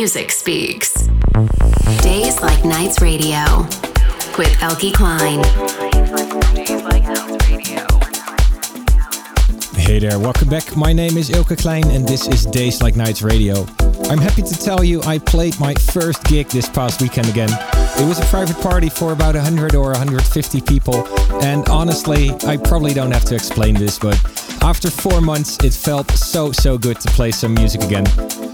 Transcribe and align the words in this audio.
music 0.00 0.32
speaks. 0.32 0.94
Days 2.00 2.40
Like 2.40 2.64
Nights 2.64 3.02
Radio 3.02 3.44
with 4.38 4.48
Eelke 4.62 4.92
Kleijn. 4.94 5.44
Hey 9.76 9.98
there, 9.98 10.18
welcome 10.18 10.48
back. 10.48 10.74
My 10.74 10.94
name 10.94 11.18
is 11.18 11.28
Eelke 11.28 11.54
Kleijn 11.54 11.94
and 11.94 12.08
this 12.08 12.26
is 12.26 12.46
Days 12.46 12.80
Like 12.80 12.96
Nights 12.96 13.20
Radio. 13.20 13.66
I'm 14.08 14.16
happy 14.16 14.40
to 14.40 14.54
tell 14.54 14.82
you 14.82 15.02
I 15.02 15.18
played 15.18 15.60
my 15.60 15.74
first 15.74 16.24
gig 16.24 16.48
this 16.48 16.70
past 16.70 17.02
weekend 17.02 17.28
again. 17.28 17.50
It 17.98 18.08
was 18.08 18.18
a 18.18 18.24
private 18.30 18.56
party 18.62 18.88
for 18.88 19.12
about 19.12 19.34
100 19.34 19.74
or 19.74 19.90
150 19.90 20.62
people, 20.62 21.06
and 21.42 21.68
honestly, 21.68 22.30
I 22.46 22.56
probably 22.56 22.94
don't 22.94 23.10
have 23.10 23.26
to 23.26 23.34
explain 23.34 23.74
this, 23.74 23.98
but 23.98 24.16
after 24.62 24.88
four 24.88 25.20
months, 25.20 25.62
it 25.62 25.74
felt 25.74 26.10
so, 26.12 26.52
so 26.52 26.78
good 26.78 26.98
to 27.00 27.08
play 27.10 27.32
some 27.32 27.52
music 27.52 27.82
again. 27.82 28.06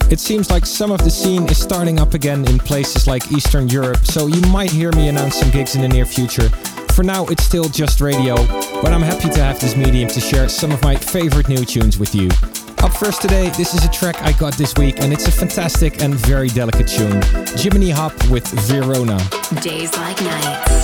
It 0.09 0.20
seems 0.20 0.51
like 0.52 0.65
some 0.65 0.92
of 0.92 1.02
the 1.02 1.10
scene 1.10 1.48
is 1.51 1.60
starting 1.60 1.98
up 1.98 2.14
again 2.14 2.47
in 2.48 2.60
places 2.60 3.09
like 3.09 3.33
Eastern 3.33 3.69
Europe, 3.69 4.05
so 4.05 4.28
you 4.28 4.41
might 4.52 4.70
hear 4.70 4.92
me 4.92 5.09
announce 5.09 5.34
some 5.37 5.51
gigs 5.51 5.74
in 5.74 5.83
the 5.83 5.88
near 5.88 6.06
future. 6.06 6.48
For 6.95 7.02
now, 7.02 7.27
it's 7.27 7.42
still 7.42 7.69
just 7.69 8.01
radio, 8.01 8.37
but 8.80 8.92
I'm 8.92 9.02
happy 9.02 9.28
to 9.30 9.42
have 9.42 9.61
this 9.61 9.74
medium 9.74 10.09
to 10.11 10.20
share 10.20 10.48
some 10.48 10.70
of 10.70 10.80
my 10.83 10.95
favorite 10.95 11.48
new 11.48 11.64
tunes 11.64 11.98
with 11.98 12.14
you. 12.14 12.28
Up 12.84 12.92
first 12.92 13.20
today, 13.20 13.50
this 13.56 13.74
is 13.74 13.84
a 13.84 13.91
track 13.91 14.23
I 14.23 14.30
got 14.33 14.55
this 14.55 14.77
week, 14.77 15.00
and 15.00 15.12
it's 15.12 15.27
a 15.27 15.33
fantastic 15.33 16.00
and 16.00 16.14
very 16.14 16.50
delicate 16.50 16.86
tune. 16.86 17.20
Jiminy 17.56 17.91
Hop 17.91 18.12
with 18.30 18.47
Verona. 18.47 19.19
Days 19.61 19.92
like 19.97 20.20
nights. 20.23 20.77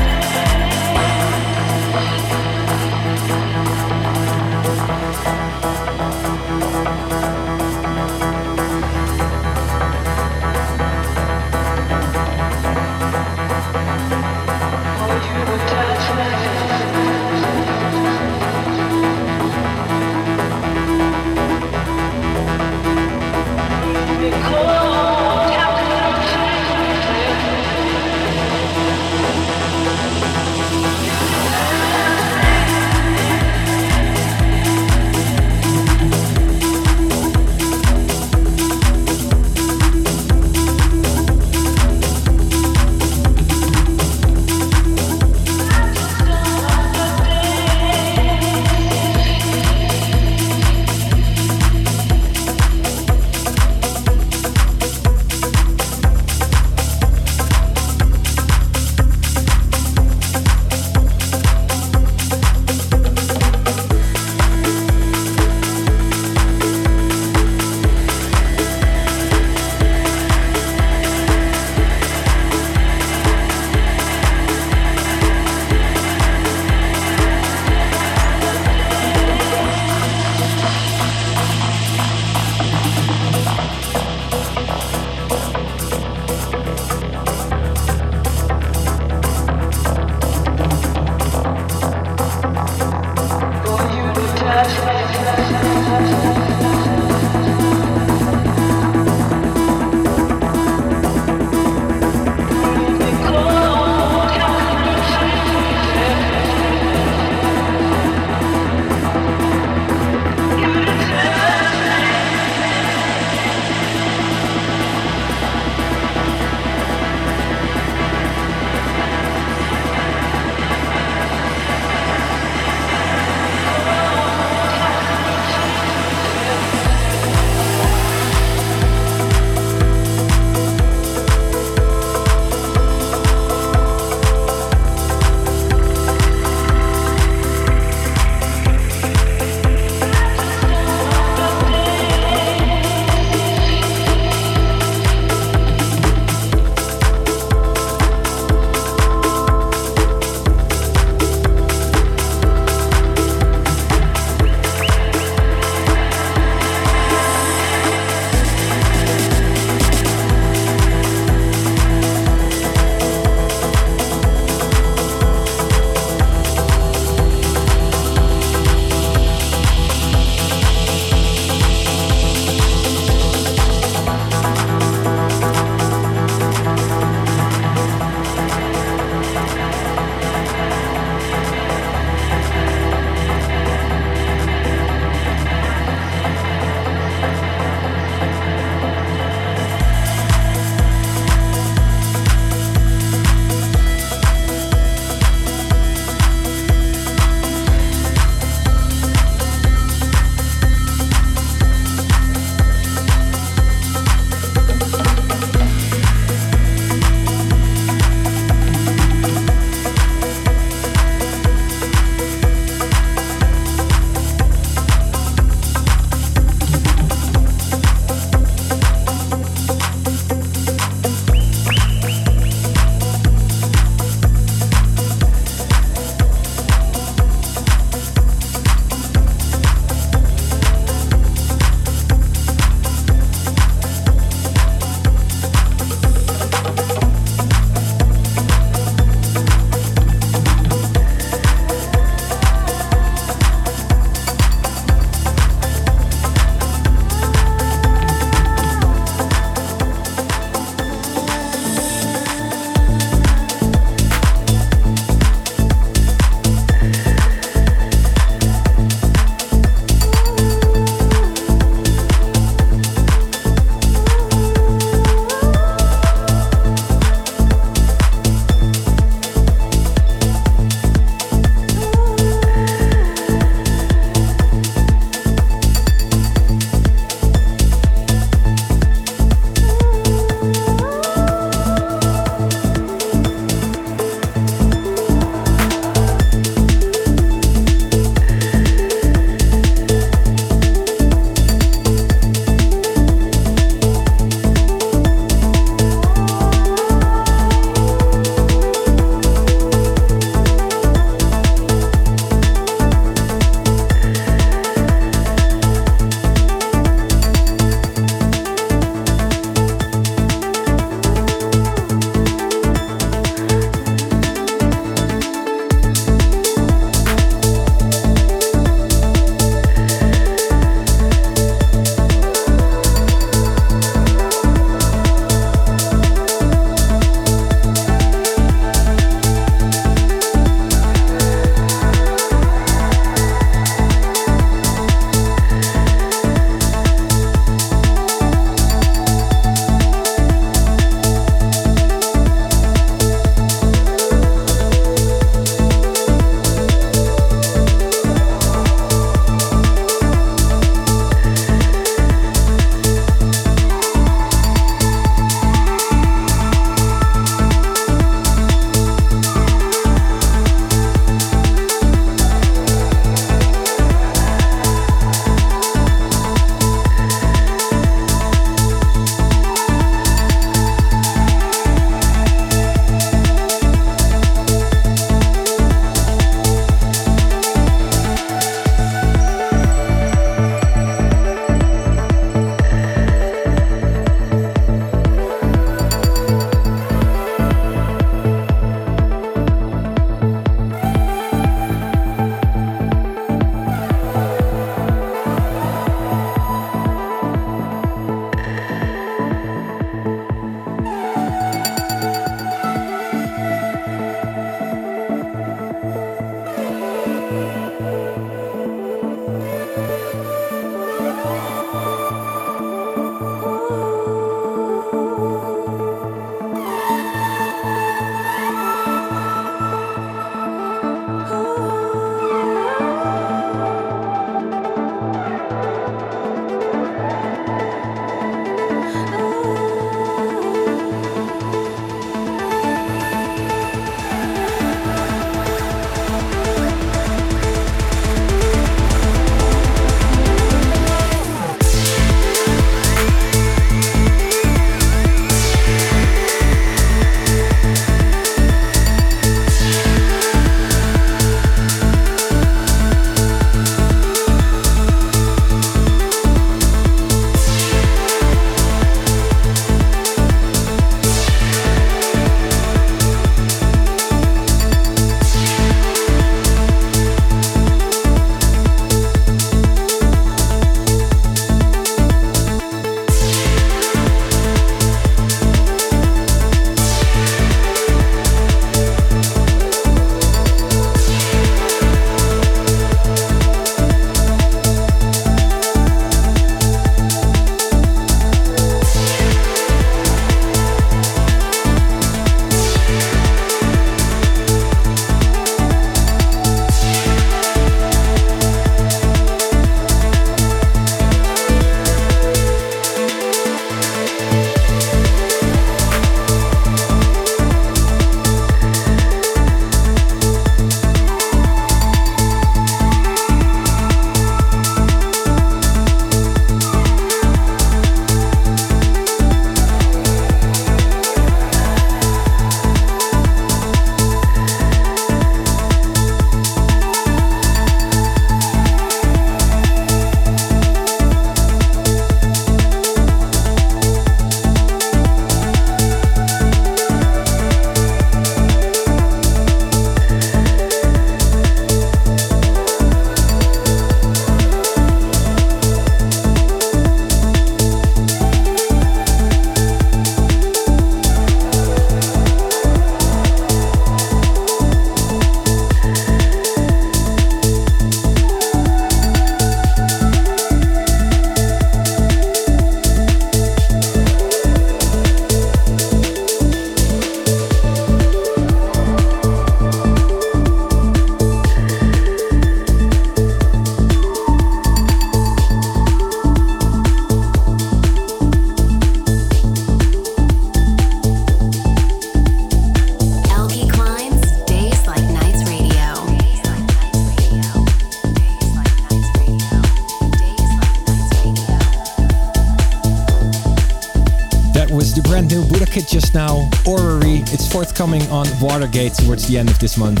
Towards 598.88 599.28
the 599.28 599.36
end 599.36 599.50
of 599.50 599.58
this 599.58 599.76
month. 599.76 600.00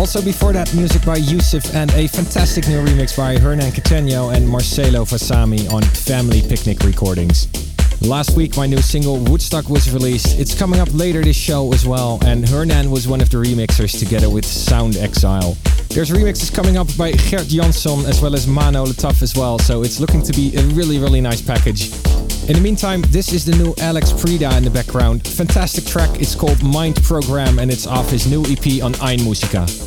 Also 0.00 0.20
before 0.20 0.52
that, 0.52 0.74
music 0.74 1.04
by 1.04 1.14
Yusuf 1.14 1.72
and 1.76 1.92
a 1.92 2.08
fantastic 2.08 2.66
new 2.66 2.84
remix 2.84 3.16
by 3.16 3.38
Hernan 3.38 3.70
Cattaneo 3.70 4.34
and 4.34 4.48
Marcelo 4.48 5.04
Vasami 5.04 5.72
on 5.72 5.82
Family 5.82 6.42
Picnic 6.42 6.80
Recordings. 6.80 7.46
Last 8.02 8.36
week, 8.36 8.56
my 8.56 8.66
new 8.66 8.78
single 8.78 9.18
Woodstock 9.18 9.68
was 9.68 9.92
released. 9.92 10.40
It's 10.40 10.58
coming 10.58 10.80
up 10.80 10.88
later 10.92 11.22
this 11.22 11.36
show 11.36 11.72
as 11.72 11.86
well, 11.86 12.18
and 12.26 12.46
Hernan 12.48 12.90
was 12.90 13.06
one 13.06 13.20
of 13.20 13.30
the 13.30 13.36
remixers 13.36 13.96
together 13.96 14.28
with 14.28 14.44
Sound 14.44 14.96
Exile. 14.96 15.56
There's 15.90 16.10
remixes 16.10 16.52
coming 16.52 16.76
up 16.76 16.88
by 16.98 17.12
Gert 17.12 17.46
Jansson 17.46 18.08
as 18.08 18.20
well 18.20 18.34
as 18.34 18.48
Mano 18.48 18.86
Le 18.86 18.92
Tough 18.92 19.22
as 19.22 19.36
well, 19.36 19.56
so 19.60 19.82
it's 19.82 20.00
looking 20.00 20.22
to 20.22 20.32
be 20.32 20.54
a 20.56 20.62
really, 20.74 20.98
really 20.98 21.20
nice 21.20 21.40
package. 21.40 21.92
In 22.48 22.54
the 22.54 22.60
meantime, 22.60 23.02
this 23.08 23.32
is 23.32 23.44
the 23.44 23.56
new 23.56 23.74
Alex 23.80 24.12
Prida 24.12 24.56
in 24.56 24.62
the 24.62 24.70
background. 24.70 25.26
Fantastic 25.26 25.84
track, 25.84 26.20
it's 26.20 26.36
called 26.36 26.62
Mind 26.62 26.94
Program 27.02 27.58
and 27.58 27.72
it's 27.72 27.88
off 27.88 28.08
his 28.08 28.30
new 28.30 28.42
EP 28.42 28.84
on 28.84 28.92
Einmusika. 28.94 29.85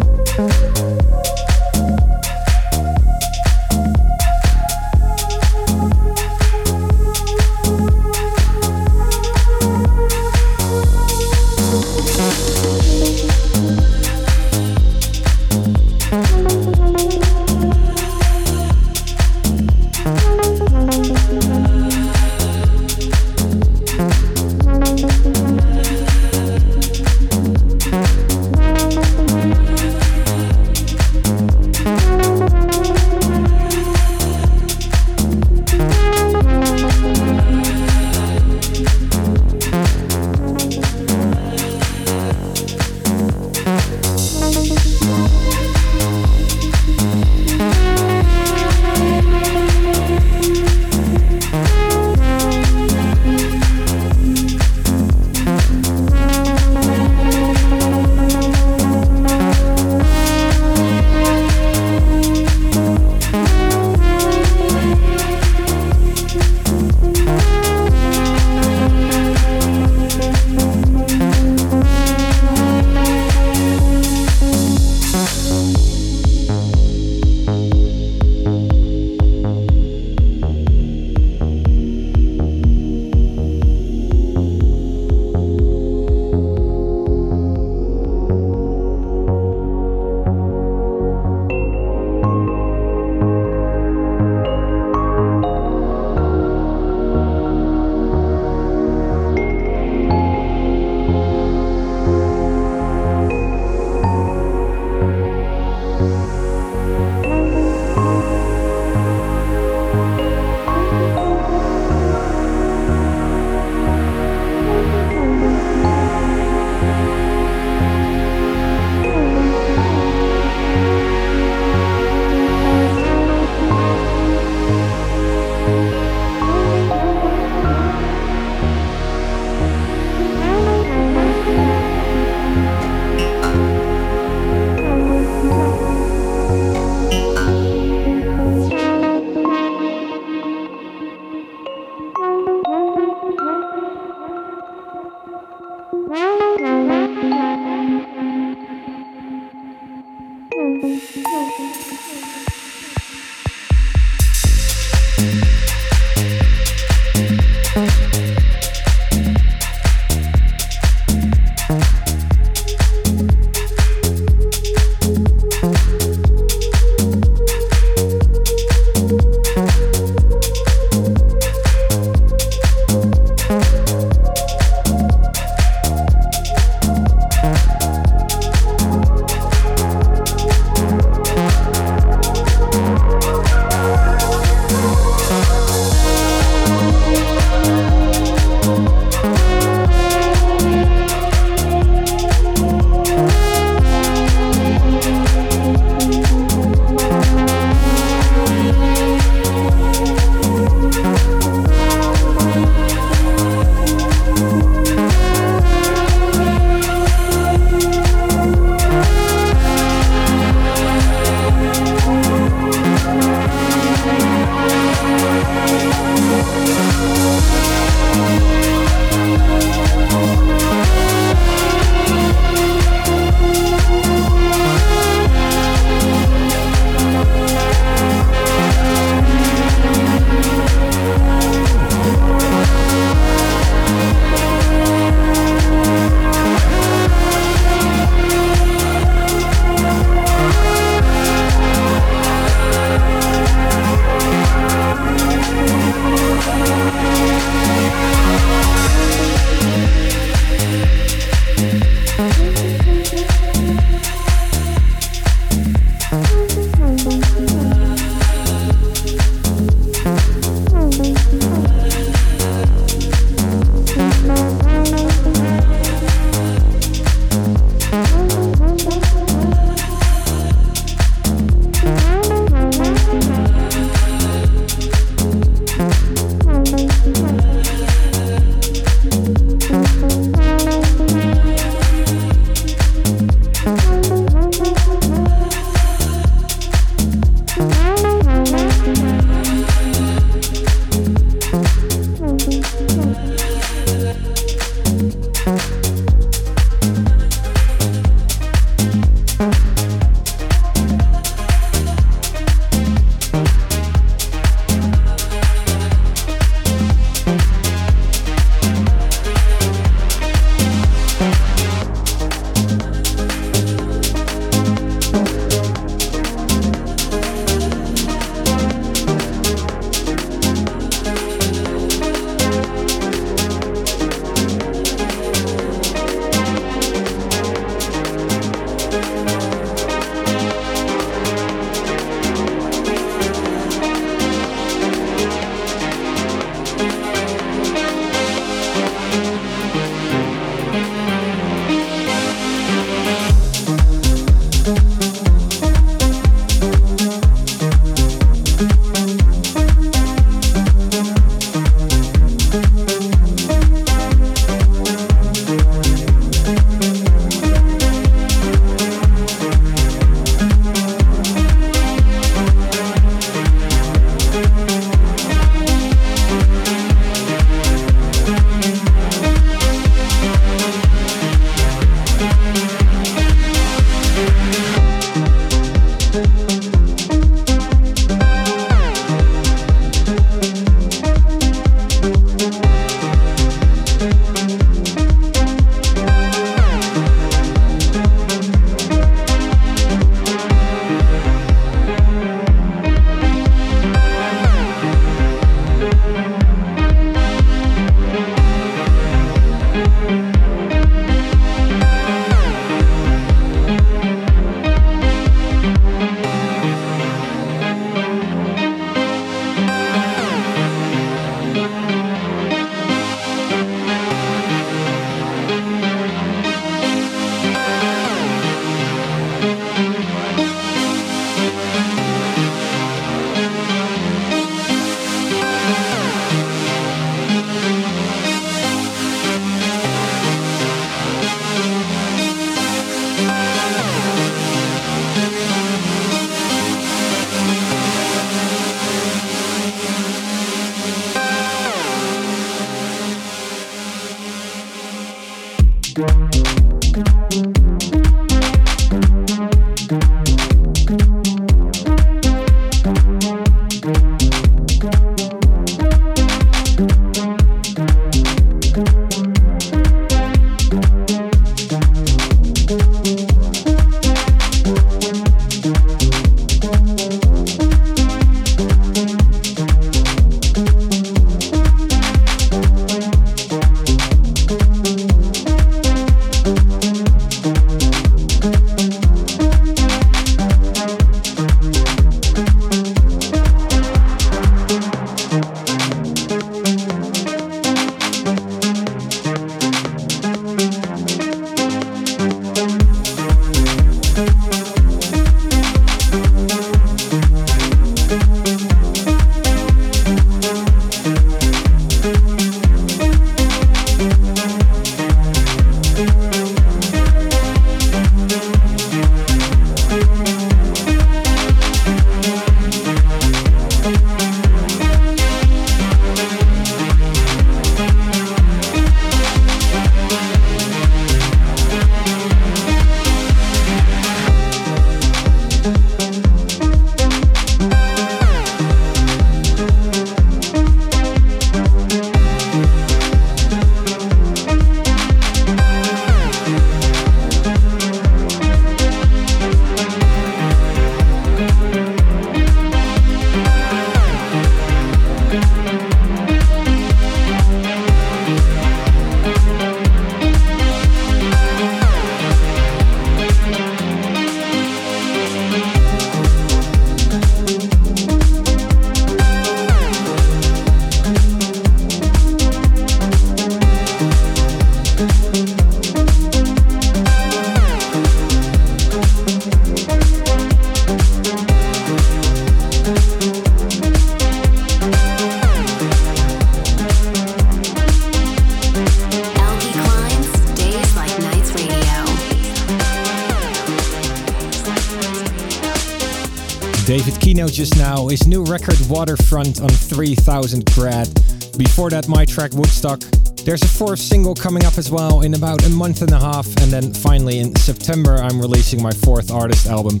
Just 587.54 587.76
now 587.76 588.08
is 588.08 588.26
new 588.26 588.42
record 588.42 588.74
Waterfront 588.88 589.60
on 589.60 589.68
3000 589.68 590.74
Grad. 590.74 591.08
Before 591.56 591.88
that, 591.88 592.08
my 592.08 592.24
track 592.24 592.52
Woodstock. 592.52 592.98
There's 593.44 593.62
a 593.62 593.68
fourth 593.68 594.00
single 594.00 594.34
coming 594.34 594.64
up 594.64 594.76
as 594.76 594.90
well 594.90 595.20
in 595.20 595.34
about 595.34 595.64
a 595.64 595.68
month 595.68 596.02
and 596.02 596.10
a 596.10 596.18
half, 596.18 596.48
and 596.62 596.72
then 596.72 596.92
finally 596.92 597.38
in 597.38 597.54
September, 597.54 598.16
I'm 598.16 598.40
releasing 598.40 598.82
my 598.82 598.90
fourth 598.90 599.30
artist 599.30 599.68
album. 599.68 600.00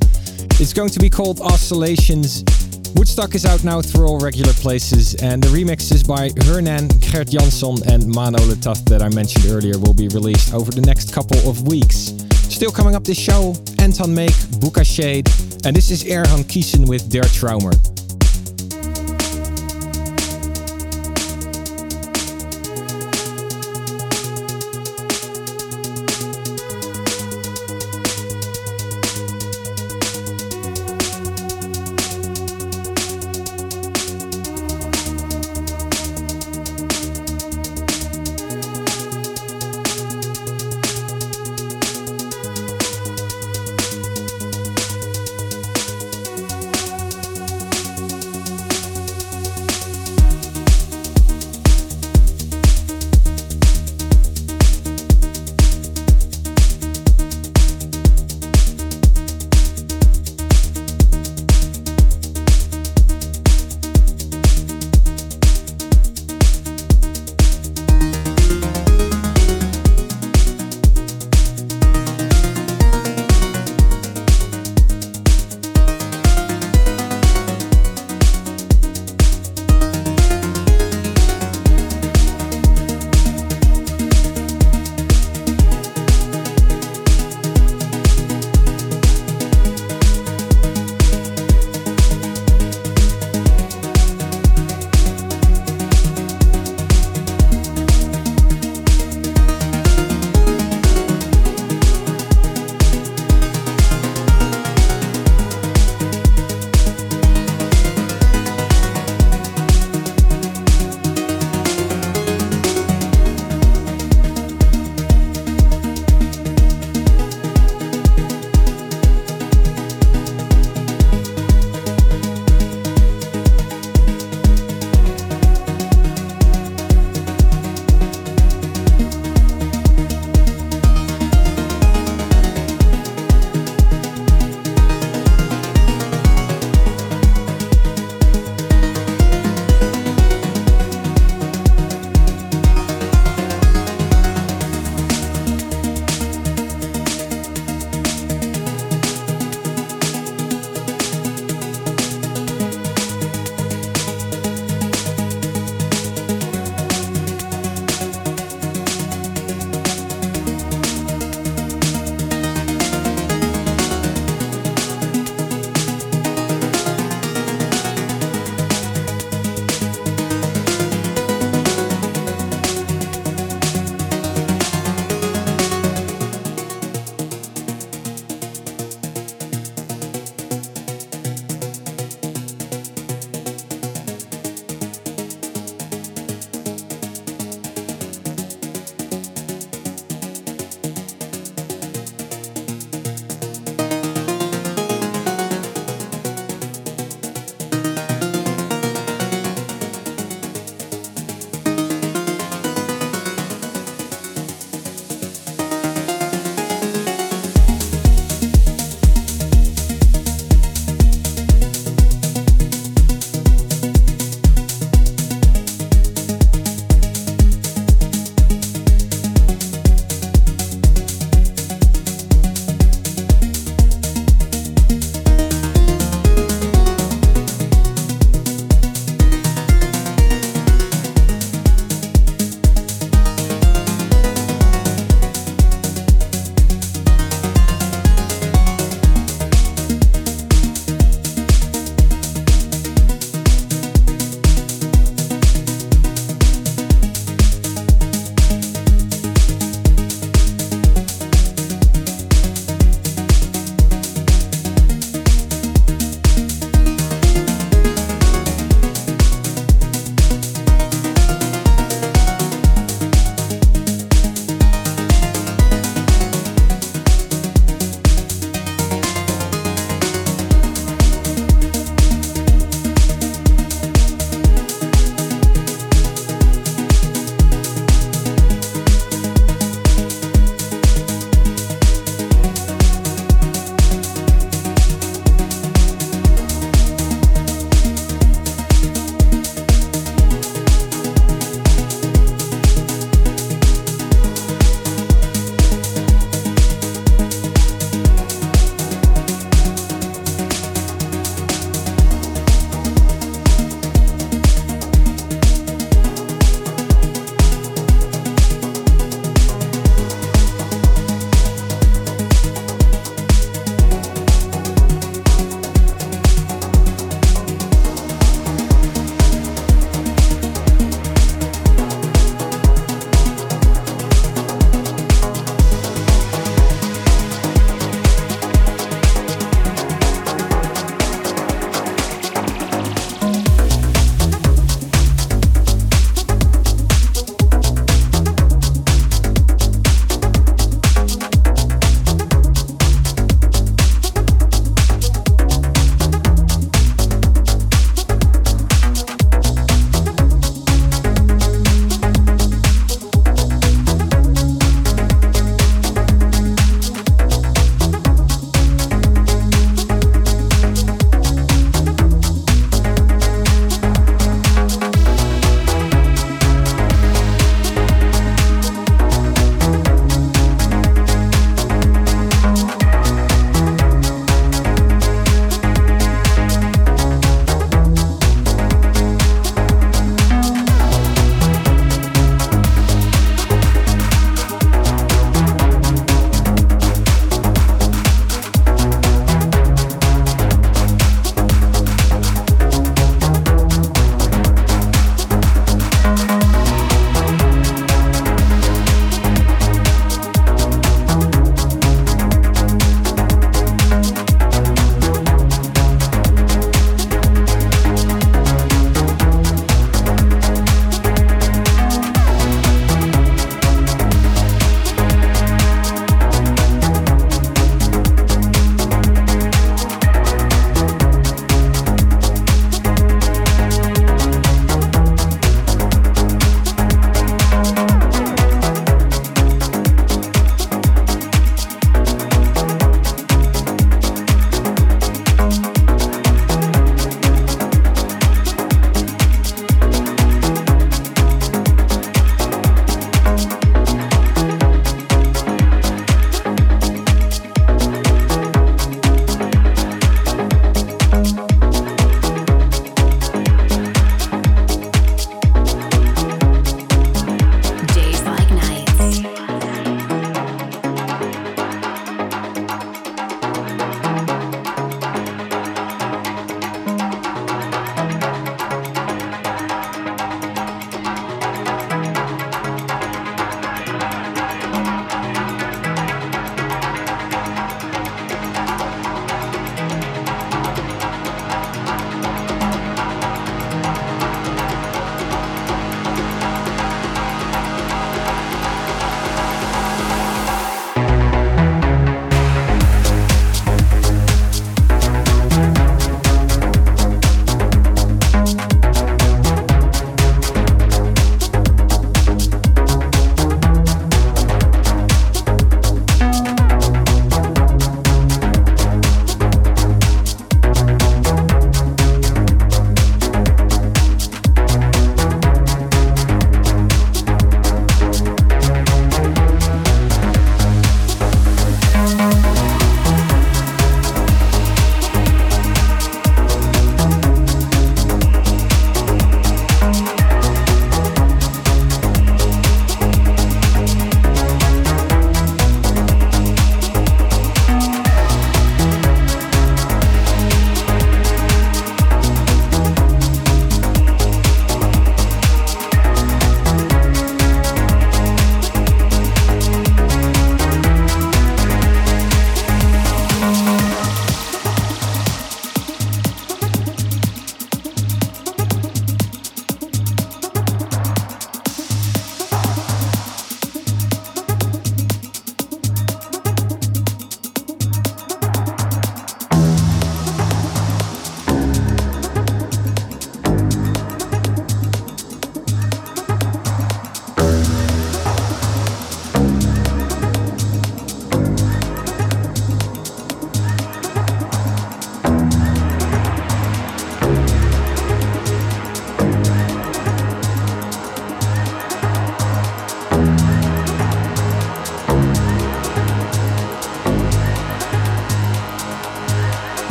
It's 0.58 0.72
going 0.72 0.90
to 0.90 0.98
be 0.98 1.08
called 1.08 1.40
Oscillations. 1.42 2.42
Woodstock 2.96 3.36
is 3.36 3.46
out 3.46 3.62
now 3.62 3.80
through 3.80 4.08
all 4.08 4.18
regular 4.18 4.52
places, 4.54 5.14
and 5.22 5.40
the 5.40 5.48
remixes 5.50 6.04
by 6.04 6.32
Hernan, 6.46 6.88
Gert 6.88 7.28
Jansson, 7.28 7.86
and 7.86 8.04
Mano 8.08 8.44
Le 8.46 8.56
Tough 8.56 8.84
that 8.86 9.00
I 9.00 9.10
mentioned 9.10 9.46
earlier 9.46 9.78
will 9.78 9.94
be 9.94 10.08
released 10.08 10.52
over 10.54 10.72
the 10.72 10.82
next 10.82 11.14
couple 11.14 11.38
of 11.48 11.68
weeks. 11.68 12.12
Still 12.50 12.72
coming 12.72 12.96
up 12.96 13.04
this 13.04 13.18
show, 13.18 13.54
Anton 13.78 14.12
Make, 14.12 14.34
Booka 14.58 14.84
Shade, 14.84 15.28
and 15.64 15.74
this 15.74 15.90
is 15.90 16.04
Erhan 16.04 16.44
Kiezen 16.44 16.86
with 16.86 17.08
Der 17.10 17.22
Traumer. 17.22 17.93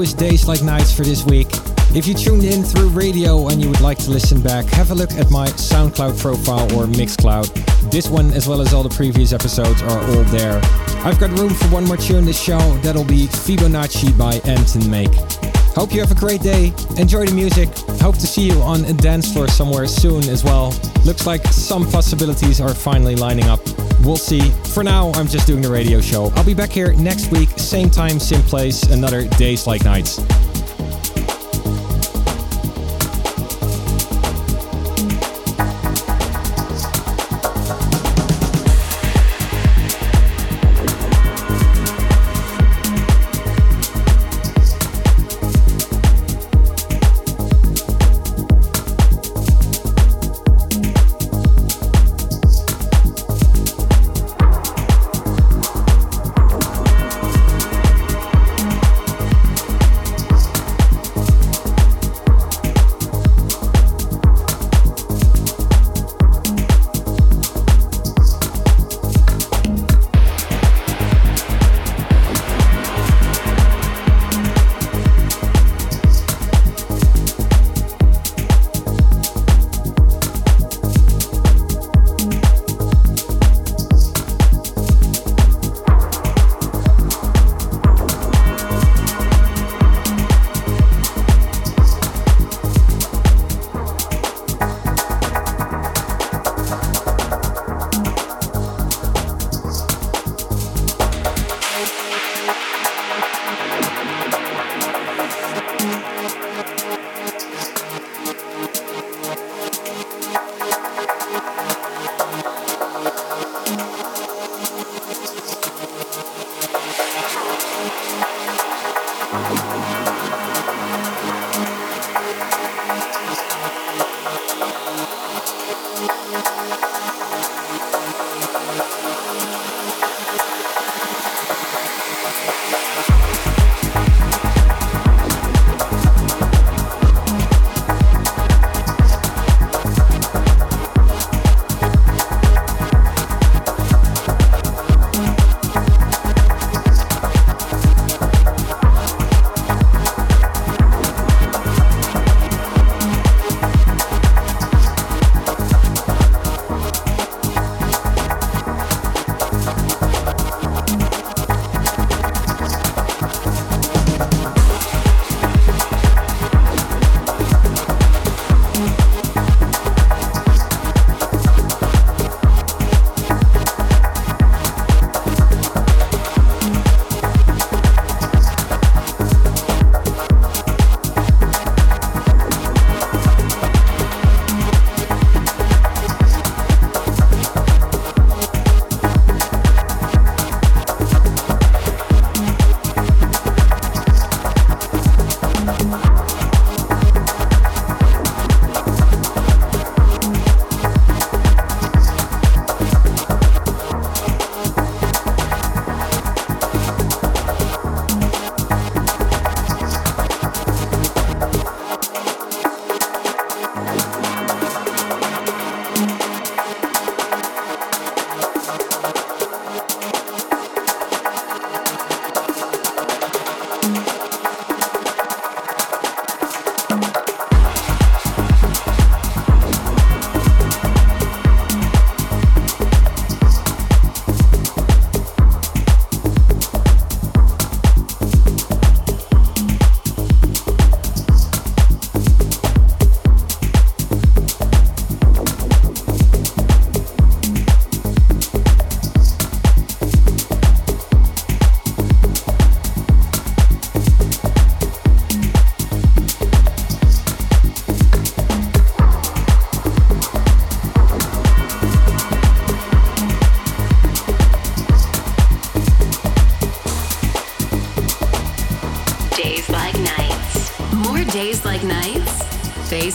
Was 0.00 0.14
Days 0.14 0.48
Like 0.48 0.62
Nights 0.62 0.96
for 0.96 1.02
this 1.02 1.26
week. 1.26 1.48
If 1.94 2.06
you 2.06 2.14
tuned 2.14 2.42
in 2.42 2.62
through 2.62 2.88
radio 2.88 3.48
and 3.48 3.60
you 3.60 3.68
would 3.68 3.82
like 3.82 3.98
to 3.98 4.10
listen 4.10 4.40
back, 4.40 4.64
have 4.68 4.92
a 4.92 4.94
look 4.94 5.12
at 5.12 5.30
my 5.30 5.48
SoundCloud 5.48 6.18
profile 6.18 6.64
or 6.74 6.86
Mixcloud. 6.86 7.50
This 7.90 8.08
one, 8.08 8.32
as 8.32 8.48
well 8.48 8.62
as 8.62 8.72
all 8.72 8.82
the 8.82 8.96
previous 8.96 9.34
episodes, 9.34 9.82
are 9.82 10.00
all 10.00 10.24
there. 10.32 10.58
I've 11.04 11.20
got 11.20 11.38
room 11.38 11.50
for 11.50 11.66
one 11.66 11.84
more 11.84 11.98
tune 11.98 12.24
this 12.24 12.42
show. 12.42 12.58
That'll 12.78 13.04
be 13.04 13.26
Fibonacci 13.26 14.16
by 14.16 14.36
Anton 14.50 14.90
Make. 14.90 15.12
Hope 15.74 15.92
you 15.92 16.00
have 16.00 16.12
a 16.12 16.18
great 16.18 16.40
day. 16.40 16.72
Enjoy 16.96 17.26
the 17.26 17.34
music. 17.34 17.68
Hope 18.00 18.14
to 18.14 18.26
see 18.26 18.46
you 18.46 18.58
on 18.62 18.86
a 18.86 18.94
dance 18.94 19.30
floor 19.30 19.48
somewhere 19.48 19.86
soon 19.86 20.26
as 20.30 20.42
well. 20.42 20.74
Looks 21.04 21.26
like 21.26 21.44
some 21.48 21.84
possibilities 21.90 22.58
are 22.58 22.72
finally 22.72 23.16
lining 23.16 23.44
up. 23.44 23.60
We'll 24.02 24.16
see. 24.16 24.50
For 24.72 24.82
now, 24.82 25.12
I'm 25.12 25.28
just 25.28 25.46
doing 25.46 25.62
the 25.62 25.70
radio 25.70 26.00
show. 26.00 26.32
I'll 26.36 26.44
be 26.44 26.54
back 26.54 26.70
here 26.70 26.92
next 26.94 27.30
week, 27.30 27.50
same 27.56 27.90
time, 27.90 28.18
same 28.18 28.42
place, 28.42 28.82
another 28.84 29.26
Days 29.28 29.66
Like 29.66 29.84
Nights. 29.84 30.18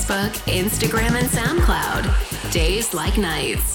Facebook, 0.05 0.33
Instagram, 0.45 1.19
and 1.19 1.27
SoundCloud. 1.29 2.51
Days 2.51 2.93
like 2.93 3.17
nights. 3.17 3.74